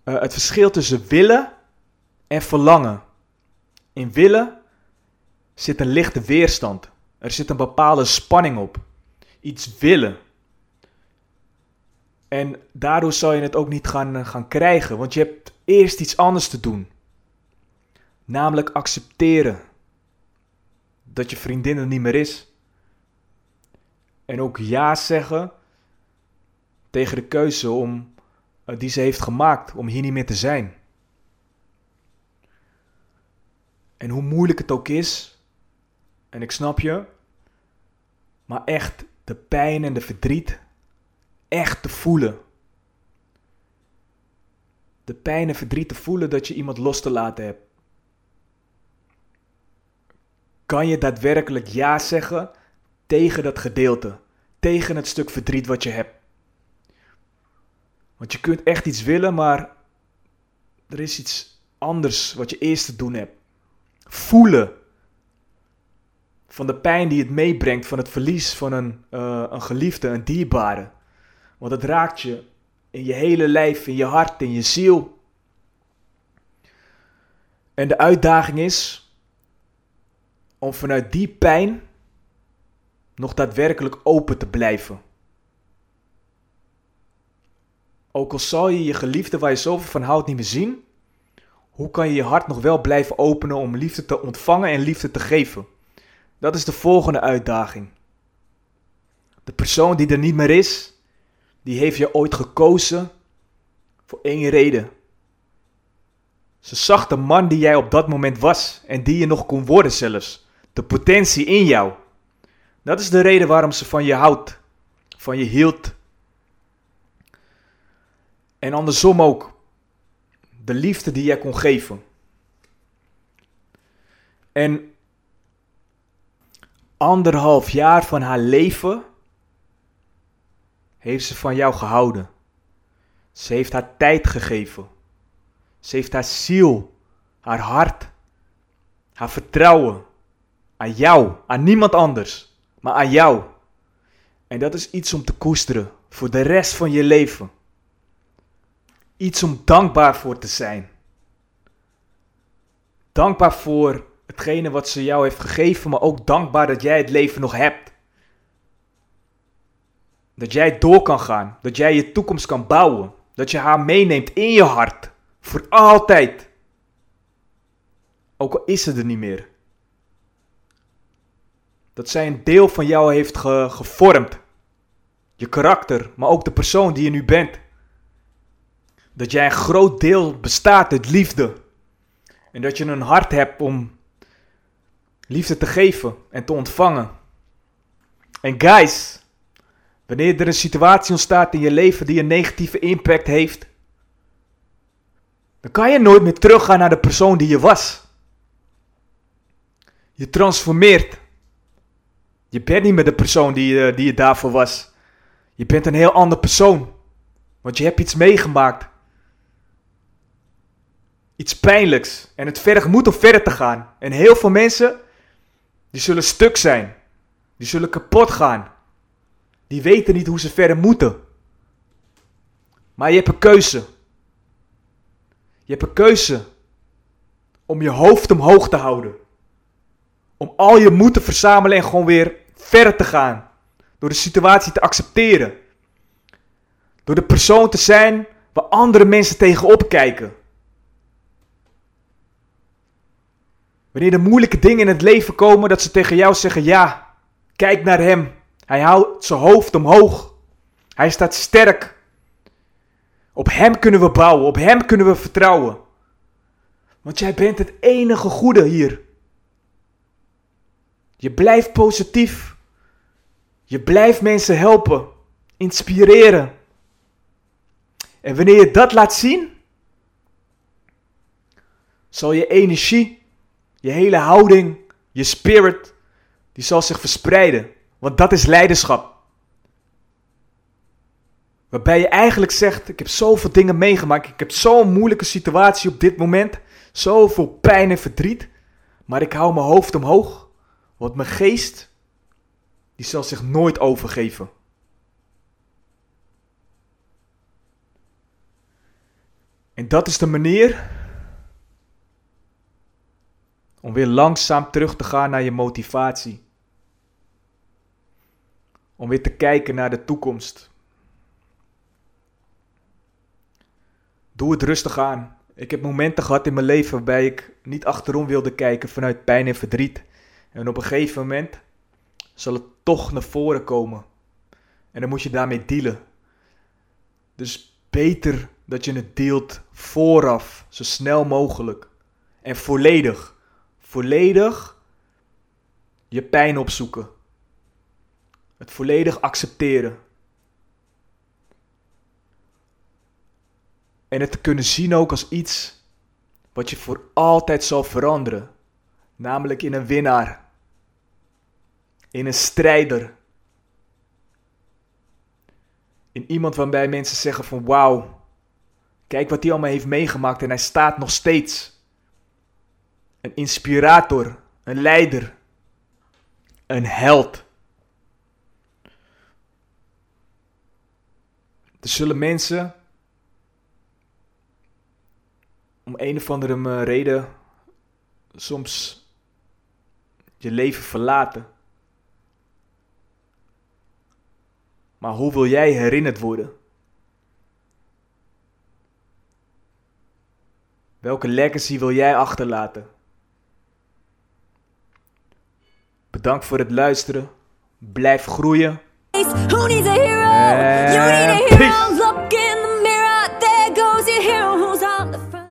eh, 0.03 0.19
het 0.19 0.33
verschil 0.33 0.69
tussen 0.69 1.07
willen 1.07 1.53
en 2.27 2.41
verlangen. 2.41 3.03
In 3.93 4.11
willen 4.11 4.61
zit 5.53 5.79
een 5.79 5.87
lichte 5.87 6.21
weerstand. 6.21 6.89
Er 7.17 7.31
zit 7.31 7.49
een 7.49 7.57
bepaalde 7.57 8.05
spanning 8.05 8.57
op. 8.57 8.77
Iets 9.39 9.77
willen. 9.77 10.17
En 12.33 12.55
daardoor 12.71 13.13
zal 13.13 13.33
je 13.33 13.41
het 13.41 13.55
ook 13.55 13.69
niet 13.69 13.87
gaan, 13.87 14.15
eh, 14.15 14.25
gaan 14.25 14.47
krijgen, 14.47 14.97
want 14.97 15.13
je 15.13 15.19
hebt 15.19 15.53
eerst 15.63 15.99
iets 15.99 16.17
anders 16.17 16.47
te 16.47 16.59
doen. 16.59 16.87
Namelijk 18.25 18.69
accepteren 18.69 19.61
dat 21.03 21.29
je 21.29 21.35
vriendin 21.35 21.77
er 21.77 21.87
niet 21.87 22.01
meer 22.01 22.15
is. 22.15 22.53
En 24.25 24.41
ook 24.41 24.57
ja 24.57 24.95
zeggen 24.95 25.51
tegen 26.89 27.15
de 27.15 27.23
keuze 27.23 27.71
om, 27.71 28.13
eh, 28.65 28.79
die 28.79 28.89
ze 28.89 28.99
heeft 28.99 29.21
gemaakt 29.21 29.75
om 29.75 29.87
hier 29.87 30.01
niet 30.01 30.11
meer 30.11 30.25
te 30.25 30.35
zijn. 30.35 30.73
En 33.97 34.09
hoe 34.09 34.21
moeilijk 34.21 34.59
het 34.59 34.71
ook 34.71 34.87
is, 34.87 35.39
en 36.29 36.41
ik 36.41 36.51
snap 36.51 36.79
je, 36.79 37.05
maar 38.45 38.63
echt 38.63 39.05
de 39.23 39.35
pijn 39.35 39.83
en 39.83 39.93
de 39.93 40.01
verdriet 40.01 40.61
echt 41.53 41.81
te 41.81 41.89
voelen. 41.89 42.37
De 45.03 45.13
pijn 45.13 45.49
en 45.49 45.55
verdriet 45.55 45.87
te 45.87 45.95
voelen 45.95 46.29
dat 46.29 46.47
je 46.47 46.53
iemand 46.53 46.77
los 46.77 47.01
te 47.01 47.09
laten 47.09 47.45
hebt. 47.45 47.61
Kan 50.65 50.87
je 50.87 50.97
daadwerkelijk 50.97 51.67
ja 51.67 51.99
zeggen 51.99 52.51
tegen 53.05 53.43
dat 53.43 53.59
gedeelte, 53.59 54.19
tegen 54.59 54.95
het 54.95 55.07
stuk 55.07 55.29
verdriet 55.29 55.67
wat 55.67 55.83
je 55.83 55.89
hebt? 55.89 56.15
Want 58.17 58.31
je 58.31 58.39
kunt 58.39 58.63
echt 58.63 58.85
iets 58.85 59.03
willen, 59.03 59.33
maar 59.33 59.75
er 60.89 60.99
is 60.99 61.19
iets 61.19 61.61
anders 61.77 62.33
wat 62.33 62.49
je 62.49 62.57
eerst 62.57 62.85
te 62.85 62.95
doen 62.95 63.13
hebt. 63.13 63.35
Voelen 63.99 64.71
van 66.47 66.67
de 66.67 66.75
pijn 66.75 67.07
die 67.07 67.19
het 67.19 67.29
meebrengt 67.29 67.87
van 67.87 67.97
het 67.97 68.09
verlies 68.09 68.53
van 68.53 68.73
een, 68.73 69.05
uh, 69.11 69.45
een 69.49 69.61
geliefde, 69.61 70.07
een 70.07 70.23
dierbare. 70.23 70.91
Want 71.63 71.75
het 71.75 71.83
raakt 71.83 72.21
je 72.21 72.43
in 72.89 73.03
je 73.03 73.13
hele 73.13 73.47
lijf, 73.47 73.87
in 73.87 73.95
je 73.95 74.05
hart, 74.05 74.41
in 74.41 74.51
je 74.51 74.61
ziel. 74.61 75.19
En 77.73 77.87
de 77.87 77.97
uitdaging 77.97 78.59
is 78.59 79.11
om 80.59 80.73
vanuit 80.73 81.11
die 81.11 81.27
pijn 81.27 81.81
nog 83.15 83.33
daadwerkelijk 83.33 83.99
open 84.03 84.37
te 84.37 84.47
blijven. 84.47 85.01
Ook 88.11 88.31
al 88.31 88.39
zal 88.39 88.67
je 88.67 88.83
je 88.83 88.93
geliefde 88.93 89.39
waar 89.39 89.49
je 89.49 89.55
zoveel 89.55 89.91
van 89.91 90.01
houdt 90.01 90.27
niet 90.27 90.35
meer 90.35 90.45
zien, 90.45 90.83
hoe 91.69 91.91
kan 91.91 92.07
je 92.07 92.13
je 92.13 92.23
hart 92.23 92.47
nog 92.47 92.61
wel 92.61 92.81
blijven 92.81 93.17
openen 93.17 93.57
om 93.57 93.77
liefde 93.77 94.05
te 94.05 94.21
ontvangen 94.21 94.69
en 94.69 94.79
liefde 94.79 95.11
te 95.11 95.19
geven? 95.19 95.65
Dat 96.37 96.55
is 96.55 96.65
de 96.65 96.71
volgende 96.71 97.21
uitdaging. 97.21 97.89
De 99.43 99.53
persoon 99.53 99.97
die 99.97 100.07
er 100.07 100.17
niet 100.17 100.35
meer 100.35 100.49
is, 100.49 100.92
die 101.63 101.79
heeft 101.79 101.97
je 101.97 102.13
ooit 102.13 102.35
gekozen 102.35 103.11
voor 104.05 104.19
één 104.21 104.49
reden. 104.49 104.89
Ze 106.59 106.75
zag 106.75 107.07
de 107.07 107.15
man 107.15 107.47
die 107.47 107.59
jij 107.59 107.75
op 107.75 107.91
dat 107.91 108.07
moment 108.07 108.39
was 108.39 108.81
en 108.87 109.03
die 109.03 109.17
je 109.17 109.25
nog 109.25 109.45
kon 109.45 109.65
worden 109.65 109.91
zelfs. 109.91 110.45
De 110.73 110.83
potentie 110.83 111.45
in 111.45 111.65
jou. 111.65 111.93
Dat 112.81 112.99
is 112.99 113.09
de 113.09 113.21
reden 113.21 113.47
waarom 113.47 113.71
ze 113.71 113.85
van 113.85 114.03
je 114.03 114.13
houdt, 114.13 114.59
van 115.17 115.37
je 115.37 115.43
hield. 115.43 115.93
En 118.59 118.73
andersom 118.73 119.21
ook. 119.21 119.53
De 120.65 120.73
liefde 120.73 121.11
die 121.11 121.23
jij 121.23 121.37
kon 121.37 121.57
geven. 121.57 122.03
En 124.51 124.93
anderhalf 126.97 127.69
jaar 127.69 128.05
van 128.05 128.21
haar 128.21 128.39
leven 128.39 129.03
heeft 131.03 131.25
ze 131.25 131.35
van 131.35 131.55
jou 131.55 131.73
gehouden. 131.73 132.29
Ze 133.31 133.53
heeft 133.53 133.73
haar 133.73 133.97
tijd 133.97 134.27
gegeven. 134.27 134.87
Ze 135.79 135.95
heeft 135.95 136.13
haar 136.13 136.23
ziel, 136.23 136.93
haar 137.39 137.59
hart, 137.59 138.07
haar 139.13 139.29
vertrouwen 139.29 140.05
aan 140.77 140.91
jou, 140.91 141.33
aan 141.47 141.63
niemand 141.63 141.95
anders, 141.95 142.53
maar 142.79 142.93
aan 142.93 143.11
jou. 143.11 143.43
En 144.47 144.59
dat 144.59 144.73
is 144.73 144.89
iets 144.89 145.13
om 145.13 145.23
te 145.23 145.33
koesteren 145.33 145.91
voor 146.09 146.29
de 146.29 146.41
rest 146.41 146.73
van 146.73 146.91
je 146.91 147.03
leven. 147.03 147.51
Iets 149.17 149.43
om 149.43 149.61
dankbaar 149.65 150.15
voor 150.15 150.37
te 150.37 150.47
zijn. 150.47 150.89
Dankbaar 153.11 153.53
voor 153.53 154.05
hetgene 154.25 154.69
wat 154.69 154.89
ze 154.89 155.03
jou 155.03 155.23
heeft 155.23 155.39
gegeven, 155.39 155.89
maar 155.89 156.01
ook 156.01 156.27
dankbaar 156.27 156.67
dat 156.67 156.81
jij 156.81 156.97
het 156.97 157.09
leven 157.09 157.41
nog 157.41 157.51
hebt. 157.51 157.92
Dat 160.35 160.53
jij 160.53 160.77
door 160.77 161.01
kan 161.01 161.19
gaan, 161.19 161.57
dat 161.61 161.77
jij 161.77 161.95
je 161.95 162.11
toekomst 162.11 162.45
kan 162.45 162.67
bouwen, 162.67 163.13
dat 163.33 163.51
je 163.51 163.57
haar 163.57 163.79
meeneemt 163.79 164.29
in 164.29 164.51
je 164.51 164.63
hart, 164.63 165.11
voor 165.41 165.65
altijd. 165.69 166.49
Ook 168.37 168.53
al 168.53 168.63
is 168.65 168.83
ze 168.83 168.93
er 168.93 169.05
niet 169.05 169.17
meer. 169.17 169.49
Dat 171.93 172.09
zij 172.09 172.27
een 172.27 172.43
deel 172.43 172.67
van 172.67 172.85
jou 172.85 173.13
heeft 173.13 173.37
gevormd. 173.37 174.39
Je 175.35 175.49
karakter, 175.49 176.11
maar 176.15 176.29
ook 176.29 176.45
de 176.45 176.51
persoon 176.51 176.93
die 176.93 177.03
je 177.03 177.09
nu 177.09 177.25
bent. 177.25 177.59
Dat 179.13 179.31
jij 179.31 179.45
een 179.45 179.51
groot 179.51 179.99
deel 179.99 180.39
bestaat 180.39 180.91
uit 180.91 181.09
liefde. 181.09 181.53
En 182.51 182.61
dat 182.61 182.77
je 182.77 182.85
een 182.85 183.01
hart 183.01 183.31
hebt 183.31 183.61
om 183.61 183.91
liefde 185.27 185.57
te 185.57 185.65
geven 185.65 186.15
en 186.29 186.45
te 186.45 186.53
ontvangen. 186.53 187.11
En 188.41 188.61
guys, 188.61 189.22
wanneer 190.05 190.39
er 190.39 190.47
een 190.47 190.53
situatie 190.53 191.11
ontstaat 191.11 191.53
in 191.53 191.59
je 191.59 191.71
leven 191.71 192.05
die 192.05 192.19
een 192.19 192.27
negatieve 192.27 192.79
impact 192.79 193.27
heeft, 193.27 193.67
dan 195.59 195.71
kan 195.71 195.91
je 195.91 195.99
nooit 195.99 196.21
meer 196.21 196.33
teruggaan 196.33 196.79
naar 196.79 196.89
de 196.89 196.97
persoon 196.97 197.37
die 197.37 197.47
je 197.47 197.59
was. 197.59 198.03
Je 200.13 200.29
transformeert. 200.29 201.19
Je 202.49 202.61
bent 202.61 202.83
niet 202.83 202.93
meer 202.93 203.03
de 203.03 203.13
persoon 203.13 203.53
die, 203.53 203.93
die 203.93 204.05
je 204.05 204.13
daarvoor 204.13 204.51
was. 204.51 204.91
Je 205.55 205.65
bent 205.65 205.85
een 205.85 205.93
heel 205.93 206.11
ander 206.11 206.37
persoon. 206.37 206.93
Want 207.61 207.77
je 207.77 207.83
hebt 207.83 207.99
iets 207.99 208.15
meegemaakt. 208.15 208.87
Iets 211.35 211.59
pijnlijks. 211.59 212.31
En 212.35 212.45
het 212.45 212.59
vergt 212.59 212.87
moet 212.87 213.07
om 213.07 213.13
verder 213.13 213.43
te 213.43 213.51
gaan. 213.51 213.93
En 213.99 214.11
heel 214.11 214.35
veel 214.35 214.49
mensen 214.49 214.99
die 215.89 216.01
zullen 216.01 216.23
stuk 216.23 216.57
zijn. 216.57 216.95
Die 217.57 217.67
zullen 217.67 217.89
kapot 217.89 218.31
gaan. 218.31 218.72
Die 219.73 219.81
weten 219.81 220.13
niet 220.13 220.27
hoe 220.27 220.39
ze 220.39 220.49
verder 220.49 220.77
moeten. 220.77 221.15
Maar 222.93 223.09
je 223.09 223.15
hebt 223.15 223.27
een 223.27 223.37
keuze. 223.37 223.83
Je 225.63 225.71
hebt 225.71 225.81
een 225.83 225.93
keuze 225.93 226.43
om 227.65 227.81
je 227.81 227.89
hoofd 227.89 228.31
omhoog 228.31 228.69
te 228.69 228.75
houden. 228.75 229.15
Om 230.37 230.53
al 230.55 230.77
je 230.77 230.89
moed 230.89 231.13
te 231.13 231.21
verzamelen 231.21 231.77
en 231.77 231.83
gewoon 231.83 232.05
weer 232.05 232.35
verder 232.55 232.95
te 232.95 233.03
gaan. 233.03 233.49
Door 233.99 234.09
de 234.09 234.15
situatie 234.15 234.71
te 234.71 234.81
accepteren. 234.81 235.53
Door 237.03 237.15
de 237.15 237.23
persoon 237.23 237.69
te 237.69 237.77
zijn 237.77 238.27
waar 238.51 238.65
andere 238.65 239.05
mensen 239.05 239.37
tegenop 239.37 239.89
kijken. 239.89 240.35
Wanneer 243.91 244.13
er 244.13 244.21
moeilijke 244.21 244.59
dingen 244.59 244.79
in 244.79 244.87
het 244.87 245.01
leven 245.01 245.35
komen, 245.35 245.69
dat 245.69 245.81
ze 245.81 245.91
tegen 245.91 246.15
jou 246.15 246.33
zeggen: 246.33 246.63
Ja, 246.63 247.15
kijk 247.55 247.83
naar 247.83 247.99
hem. 247.99 248.41
Hij 248.65 248.81
houdt 248.81 249.25
zijn 249.25 249.39
hoofd 249.39 249.75
omhoog. 249.75 250.33
Hij 250.93 251.09
staat 251.09 251.33
sterk. 251.33 251.95
Op 253.33 253.49
hem 253.49 253.79
kunnen 253.79 253.99
we 253.99 254.09
bouwen, 254.09 254.45
op 254.45 254.55
hem 254.55 254.85
kunnen 254.85 255.07
we 255.07 255.15
vertrouwen. 255.15 255.77
Want 257.01 257.19
jij 257.19 257.33
bent 257.33 257.57
het 257.57 257.73
enige 257.79 258.29
goede 258.29 258.63
hier. 258.63 259.01
Je 261.15 261.31
blijft 261.31 261.73
positief. 261.73 262.55
Je 263.63 263.79
blijft 263.79 264.21
mensen 264.21 264.57
helpen, 264.57 265.07
inspireren. 265.57 266.53
En 268.21 268.35
wanneer 268.35 268.59
je 268.59 268.71
dat 268.71 268.93
laat 268.93 269.13
zien, 269.13 269.51
zal 272.09 272.31
je 272.31 272.47
energie 272.47 273.23
je 273.83 273.91
hele 273.91 274.17
houding, 274.17 274.77
je 275.11 275.23
spirit, 275.23 275.93
die 276.51 276.63
zal 276.63 276.81
zich 276.81 276.99
verspreiden. 276.99 277.72
Want 278.03 278.17
dat 278.17 278.31
is 278.31 278.45
leiderschap. 278.45 279.15
Waarbij 281.69 281.99
je 281.99 282.07
eigenlijk 282.07 282.51
zegt: 282.51 282.89
Ik 282.89 282.99
heb 282.99 283.07
zoveel 283.07 283.51
dingen 283.51 283.77
meegemaakt. 283.77 284.27
Ik 284.27 284.39
heb 284.39 284.51
zo'n 284.51 284.93
moeilijke 284.93 285.25
situatie 285.25 285.89
op 285.89 285.99
dit 285.99 286.17
moment. 286.17 286.59
Zoveel 286.91 287.47
pijn 287.47 287.91
en 287.91 287.97
verdriet. 287.97 288.49
Maar 289.05 289.21
ik 289.21 289.33
hou 289.33 289.53
mijn 289.53 289.65
hoofd 289.65 289.95
omhoog. 289.95 290.49
Want 290.97 291.15
mijn 291.15 291.29
geest, 291.29 291.89
die 292.95 293.05
zal 293.05 293.23
zich 293.23 293.43
nooit 293.43 293.79
overgeven. 293.79 294.49
En 299.73 299.87
dat 299.87 300.07
is 300.07 300.17
de 300.17 300.27
manier 300.27 300.89
Om 303.81 303.93
weer 303.93 304.07
langzaam 304.07 304.71
terug 304.71 304.95
te 304.95 305.03
gaan 305.03 305.29
naar 305.29 305.41
je 305.41 305.51
motivatie. 305.51 306.51
Om 309.03 309.09
weer 309.09 309.21
te 309.21 309.29
kijken 309.29 309.75
naar 309.75 309.89
de 309.89 310.05
toekomst. 310.05 310.69
Doe 314.31 314.51
het 314.51 314.63
rustig 314.63 314.97
aan. 314.97 315.37
Ik 315.55 315.71
heb 315.71 315.81
momenten 315.81 316.23
gehad 316.23 316.47
in 316.47 316.53
mijn 316.53 316.65
leven 316.65 316.91
waarbij 316.91 317.25
ik 317.25 317.51
niet 317.63 317.85
achterom 317.85 318.25
wilde 318.25 318.53
kijken 318.55 318.89
vanuit 318.89 319.25
pijn 319.25 319.47
en 319.47 319.55
verdriet. 319.55 320.03
En 320.51 320.67
op 320.67 320.77
een 320.77 320.83
gegeven 320.83 321.21
moment 321.21 321.59
zal 322.33 322.53
het 322.53 322.63
toch 322.83 323.11
naar 323.11 323.23
voren 323.23 323.63
komen. 323.63 324.05
En 324.91 325.01
dan 325.01 325.09
moet 325.09 325.21
je 325.21 325.29
daarmee 325.29 325.65
dealen. 325.65 325.99
Dus 327.35 327.79
beter 327.89 328.49
dat 328.65 328.85
je 328.85 328.93
het 328.93 329.15
deelt 329.15 329.61
vooraf, 329.71 330.65
zo 330.69 330.83
snel 330.83 331.25
mogelijk. 331.25 331.87
En 332.41 332.55
volledig, 332.55 333.35
volledig 333.79 334.77
je 336.07 336.21
pijn 336.21 336.57
opzoeken. 336.57 337.12
Het 338.63 338.71
volledig 338.71 339.21
accepteren. 339.21 339.99
En 344.07 344.19
het 344.19 344.31
te 344.31 344.37
kunnen 344.37 344.63
zien 344.63 344.93
ook 344.93 345.11
als 345.11 345.29
iets 345.29 345.83
wat 346.53 346.69
je 346.69 346.75
voor 346.75 347.01
altijd 347.13 347.63
zal 347.63 347.83
veranderen. 347.83 348.51
Namelijk 349.15 349.63
in 349.63 349.73
een 349.73 349.85
winnaar. 349.85 350.45
In 352.11 352.25
een 352.25 352.33
strijder. 352.33 353.15
In 356.11 356.31
iemand 356.31 356.55
waarbij 356.55 356.87
mensen 356.87 357.17
zeggen 357.17 357.43
van 357.43 357.65
wauw. 357.65 358.21
Kijk 359.07 359.29
wat 359.29 359.43
hij 359.43 359.51
allemaal 359.51 359.69
heeft 359.69 359.85
meegemaakt 359.85 360.41
en 360.41 360.49
hij 360.49 360.57
staat 360.57 360.97
nog 360.97 361.11
steeds. 361.11 361.81
Een 363.21 363.35
inspirator. 363.35 364.39
Een 364.63 364.81
leider. 364.81 365.35
Een 366.65 366.85
held. 366.85 367.43
Er 371.83 371.89
zullen 371.89 372.17
mensen 372.17 372.75
om 375.83 375.93
een 375.95 376.17
of 376.17 376.29
andere 376.29 376.83
reden 376.83 377.29
soms 378.35 379.05
je 380.37 380.51
leven 380.51 380.83
verlaten. 380.83 381.47
Maar 384.97 385.13
hoe 385.13 385.31
wil 385.31 385.45
jij 385.45 385.71
herinnerd 385.71 386.19
worden? 386.19 386.53
Welke 390.99 391.27
legacy 391.27 391.79
wil 391.79 391.91
jij 391.91 392.17
achterlaten? 392.17 392.89
Bedankt 396.09 396.45
voor 396.45 396.59
het 396.59 396.71
luisteren. 396.71 397.29
Blijf 397.77 398.25
groeien. 398.25 398.81
Who 399.15 399.67
needs 399.67 399.85
a 399.85 399.93
hero? 399.93 400.33
You 400.89 400.99
need 401.13 401.29
a 401.29 401.35
hero 401.35 401.57
peace. 401.59 401.82